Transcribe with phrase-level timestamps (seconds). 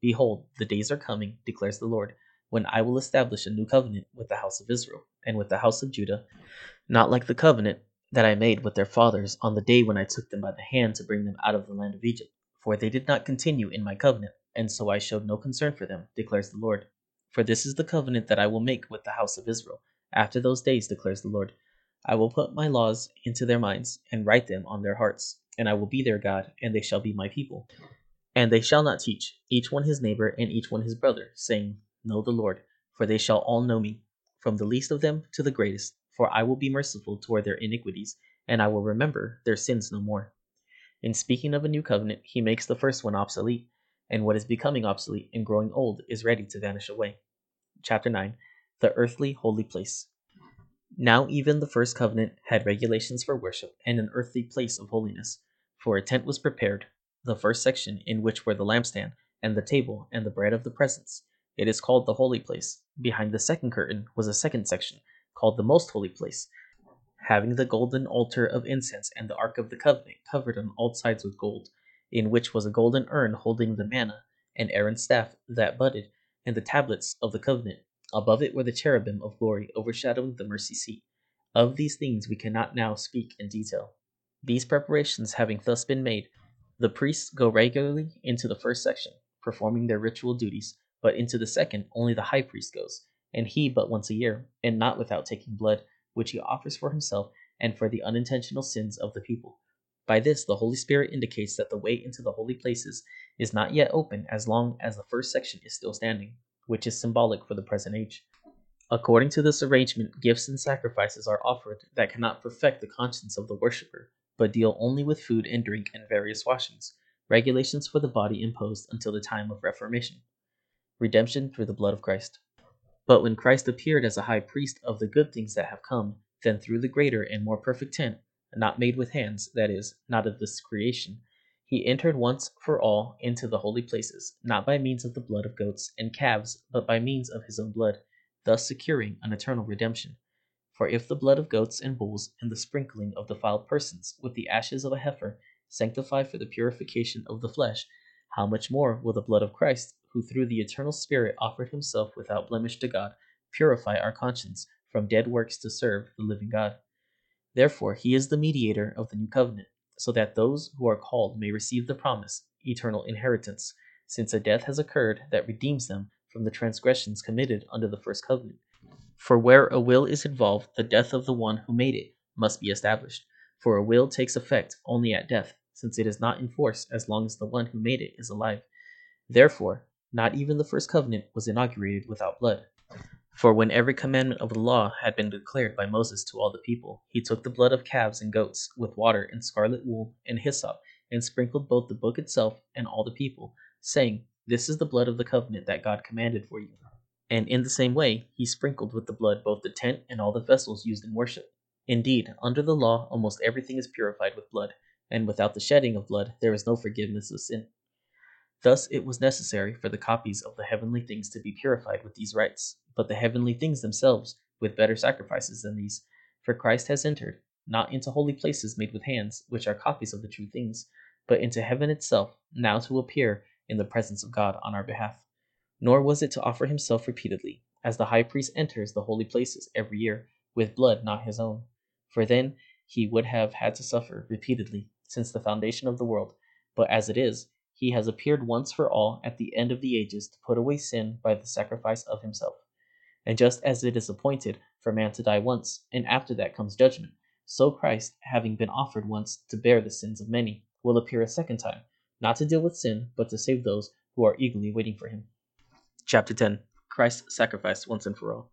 [0.00, 2.14] Behold, the days are coming, declares the Lord,
[2.50, 5.58] when I will establish a new covenant with the house of Israel and with the
[5.58, 6.24] house of Judah,
[6.88, 7.80] not like the covenant
[8.12, 10.62] that I made with their fathers on the day when I took them by the
[10.62, 12.30] hand to bring them out of the land of Egypt.
[12.60, 15.86] For they did not continue in my covenant, and so I showed no concern for
[15.86, 16.86] them, declares the Lord.
[17.30, 19.82] For this is the covenant that I will make with the house of Israel.
[20.12, 21.52] After those days, declares the Lord,
[22.06, 25.68] I will put my laws into their minds, and write them on their hearts, and
[25.68, 27.68] I will be their God, and they shall be my people.
[28.38, 31.80] And they shall not teach, each one his neighbor and each one his brother, saying,
[32.04, 32.62] Know the Lord,
[32.96, 34.00] for they shall all know me,
[34.38, 37.56] from the least of them to the greatest, for I will be merciful toward their
[37.56, 38.16] iniquities,
[38.46, 40.34] and I will remember their sins no more.
[41.02, 43.66] In speaking of a new covenant, he makes the first one obsolete,
[44.08, 47.16] and what is becoming obsolete and growing old is ready to vanish away.
[47.82, 48.36] Chapter 9
[48.78, 50.06] The Earthly Holy Place.
[50.96, 55.40] Now, even the first covenant had regulations for worship and an earthly place of holiness,
[55.82, 56.86] for a tent was prepared
[57.28, 59.12] the first section, in which were the lampstand,
[59.42, 61.22] and the table, and the bread of the presence.
[61.56, 62.82] It is called the holy place.
[63.00, 64.98] Behind the second curtain was a second section,
[65.34, 66.48] called the most holy place,
[67.28, 70.94] having the golden altar of incense and the ark of the covenant covered on all
[70.94, 71.68] sides with gold,
[72.10, 74.22] in which was a golden urn holding the manna,
[74.56, 76.10] and Aaron's staff that budded,
[76.46, 77.80] and the tablets of the covenant.
[78.12, 81.02] Above it were the cherubim of glory overshadowing the mercy seat.
[81.54, 83.92] Of these things we cannot now speak in detail.
[84.42, 86.28] These preparations having thus been made,
[86.80, 89.12] the priests go regularly into the first section,
[89.42, 93.68] performing their ritual duties, but into the second only the high priest goes, and he
[93.68, 95.82] but once a year, and not without taking blood,
[96.14, 99.58] which he offers for himself and for the unintentional sins of the people.
[100.06, 103.02] By this, the Holy Spirit indicates that the way into the holy places
[103.38, 106.34] is not yet open as long as the first section is still standing,
[106.66, 108.24] which is symbolic for the present age.
[108.90, 113.48] According to this arrangement, gifts and sacrifices are offered that cannot perfect the conscience of
[113.48, 116.94] the worshipper, but deal only with food and drink and various washings,
[117.28, 120.16] regulations for the body imposed until the time of Reformation.
[120.98, 122.38] Redemption through the blood of Christ.
[123.06, 126.16] But when Christ appeared as a high priest of the good things that have come,
[126.44, 128.18] then through the greater and more perfect tent,
[128.54, 131.20] not made with hands, that is, not of this creation,
[131.66, 135.44] he entered once for all into the holy places, not by means of the blood
[135.44, 137.98] of goats and calves, but by means of his own blood,
[138.44, 140.16] thus securing an eternal redemption.
[140.78, 144.34] For if the blood of goats and bulls and the sprinkling of defiled persons with
[144.34, 147.84] the ashes of a heifer sanctify for the purification of the flesh,
[148.36, 152.16] how much more will the blood of Christ, who through the eternal Spirit offered himself
[152.16, 153.16] without blemish to God,
[153.50, 156.76] purify our conscience from dead works to serve the living God?
[157.54, 159.66] Therefore, he is the mediator of the new covenant,
[159.98, 163.74] so that those who are called may receive the promise, eternal inheritance,
[164.06, 168.24] since a death has occurred that redeems them from the transgressions committed under the first
[168.24, 168.60] covenant.
[169.18, 172.60] For where a will is involved, the death of the one who made it must
[172.60, 173.26] be established.
[173.58, 177.08] For a will takes effect only at death, since it is not in force as
[177.08, 178.62] long as the one who made it is alive.
[179.28, 182.66] Therefore, not even the first covenant was inaugurated without blood.
[183.34, 186.58] For when every commandment of the law had been declared by Moses to all the
[186.58, 190.38] people, he took the blood of calves and goats, with water and scarlet wool and
[190.38, 194.86] hyssop, and sprinkled both the book itself and all the people, saying, This is the
[194.86, 196.68] blood of the covenant that God commanded for you
[197.30, 200.32] and in the same way he sprinkled with the blood both the tent and all
[200.32, 201.52] the vessels used in worship.
[201.86, 204.74] Indeed, under the law almost everything is purified with blood,
[205.10, 207.68] and without the shedding of blood there is no forgiveness of sin.
[208.62, 212.14] Thus it was necessary for the copies of the heavenly things to be purified with
[212.14, 216.04] these rites, but the heavenly things themselves with better sacrifices than these.
[216.42, 220.22] For Christ has entered, not into holy places made with hands, which are copies of
[220.22, 220.88] the true things,
[221.28, 225.24] but into heaven itself, now to appear in the presence of God on our behalf.
[225.80, 229.70] Nor was it to offer himself repeatedly, as the high priest enters the holy places
[229.76, 231.62] every year, with blood not his own.
[232.08, 236.34] For then he would have had to suffer repeatedly since the foundation of the world.
[236.74, 239.96] But as it is, he has appeared once for all at the end of the
[239.96, 242.56] ages to put away sin by the sacrifice of himself.
[243.24, 246.74] And just as it is appointed for man to die once, and after that comes
[246.74, 247.12] judgment,
[247.44, 251.28] so Christ, having been offered once to bear the sins of many, will appear a
[251.28, 251.82] second time,
[252.20, 255.28] not to deal with sin, but to save those who are eagerly waiting for him.
[256.08, 258.50] Chapter 10 Christ's sacrifice once and for all.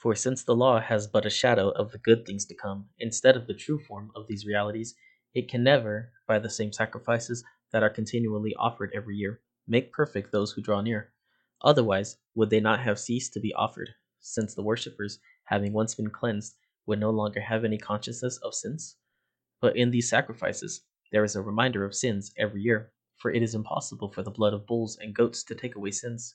[0.00, 3.36] For since the law has but a shadow of the good things to come, instead
[3.36, 4.94] of the true form of these realities,
[5.34, 10.32] it can never, by the same sacrifices that are continually offered every year, make perfect
[10.32, 11.12] those who draw near.
[11.60, 13.90] Otherwise, would they not have ceased to be offered,
[14.20, 16.54] since the worshippers, having once been cleansed,
[16.86, 18.96] would no longer have any consciousness of sins?
[19.60, 20.80] But in these sacrifices,
[21.12, 24.54] there is a reminder of sins every year, for it is impossible for the blood
[24.54, 26.34] of bulls and goats to take away sins.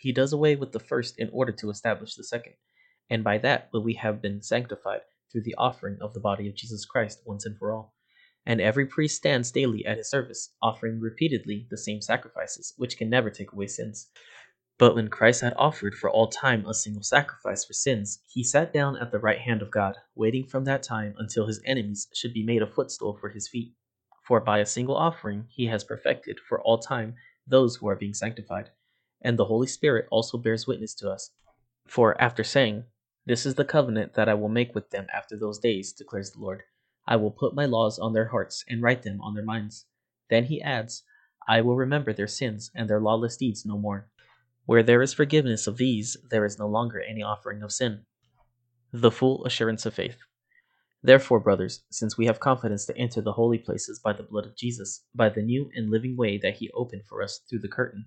[0.00, 2.54] He does away with the first in order to establish the second
[3.08, 6.56] and by that will we have been sanctified through the offering of the body of
[6.56, 7.94] Jesus Christ once and for all.
[8.44, 13.08] And every priest stands daily at his service, offering repeatedly the same sacrifices, which can
[13.08, 14.08] never take away sins.
[14.78, 18.72] But when Christ had offered for all time a single sacrifice for sins, he sat
[18.72, 22.34] down at the right hand of God, waiting from that time until his enemies should
[22.34, 23.72] be made a footstool for his feet.
[24.26, 27.14] For by a single offering he has perfected for all time
[27.46, 28.70] those who are being sanctified.
[29.22, 31.30] And the Holy Spirit also bears witness to us.
[31.86, 32.84] For after saying,
[33.26, 36.40] this is the covenant that I will make with them after those days, declares the
[36.40, 36.62] Lord.
[37.08, 39.86] I will put my laws on their hearts and write them on their minds.
[40.30, 41.02] Then he adds,
[41.48, 44.08] I will remember their sins and their lawless deeds no more.
[44.64, 48.04] Where there is forgiveness of these, there is no longer any offering of sin.
[48.92, 50.18] The full assurance of faith.
[51.02, 54.56] Therefore, brothers, since we have confidence to enter the holy places by the blood of
[54.56, 58.06] Jesus, by the new and living way that he opened for us through the curtain,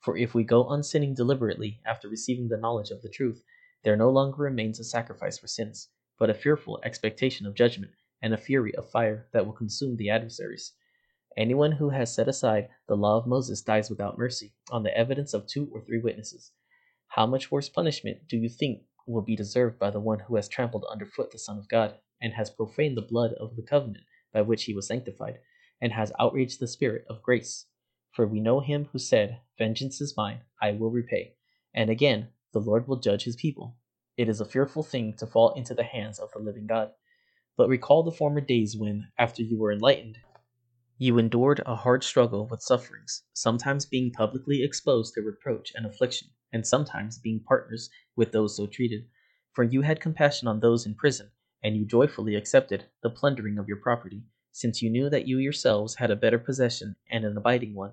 [0.00, 3.42] For if we go on sinning deliberately after receiving the knowledge of the truth,
[3.84, 5.88] there no longer remains a sacrifice for sins
[6.20, 7.92] but a fearful expectation of judgment
[8.22, 10.74] and a fury of fire that will consume the adversaries.
[11.36, 15.32] Anyone who has set aside the law of Moses dies without mercy on the evidence
[15.32, 16.52] of two or three witnesses.
[17.08, 20.46] How much worse punishment do you think will be deserved by the one who has
[20.46, 24.42] trampled underfoot the Son of God, and has profaned the blood of the covenant by
[24.42, 25.38] which he was sanctified,
[25.80, 27.66] and has outraged the Spirit of grace?
[28.12, 31.36] For we know him who said, Vengeance is mine, I will repay.
[31.72, 33.76] And again, the Lord will judge his people.
[34.16, 36.90] It is a fearful thing to fall into the hands of the living God.
[37.56, 40.18] But recall the former days when, after you were enlightened,
[40.98, 46.28] you endured a hard struggle with sufferings, sometimes being publicly exposed to reproach and affliction,
[46.52, 49.06] and sometimes being partners with those so treated.
[49.52, 51.30] For you had compassion on those in prison,
[51.62, 55.94] and you joyfully accepted the plundering of your property, since you knew that you yourselves
[55.94, 57.92] had a better possession and an abiding one.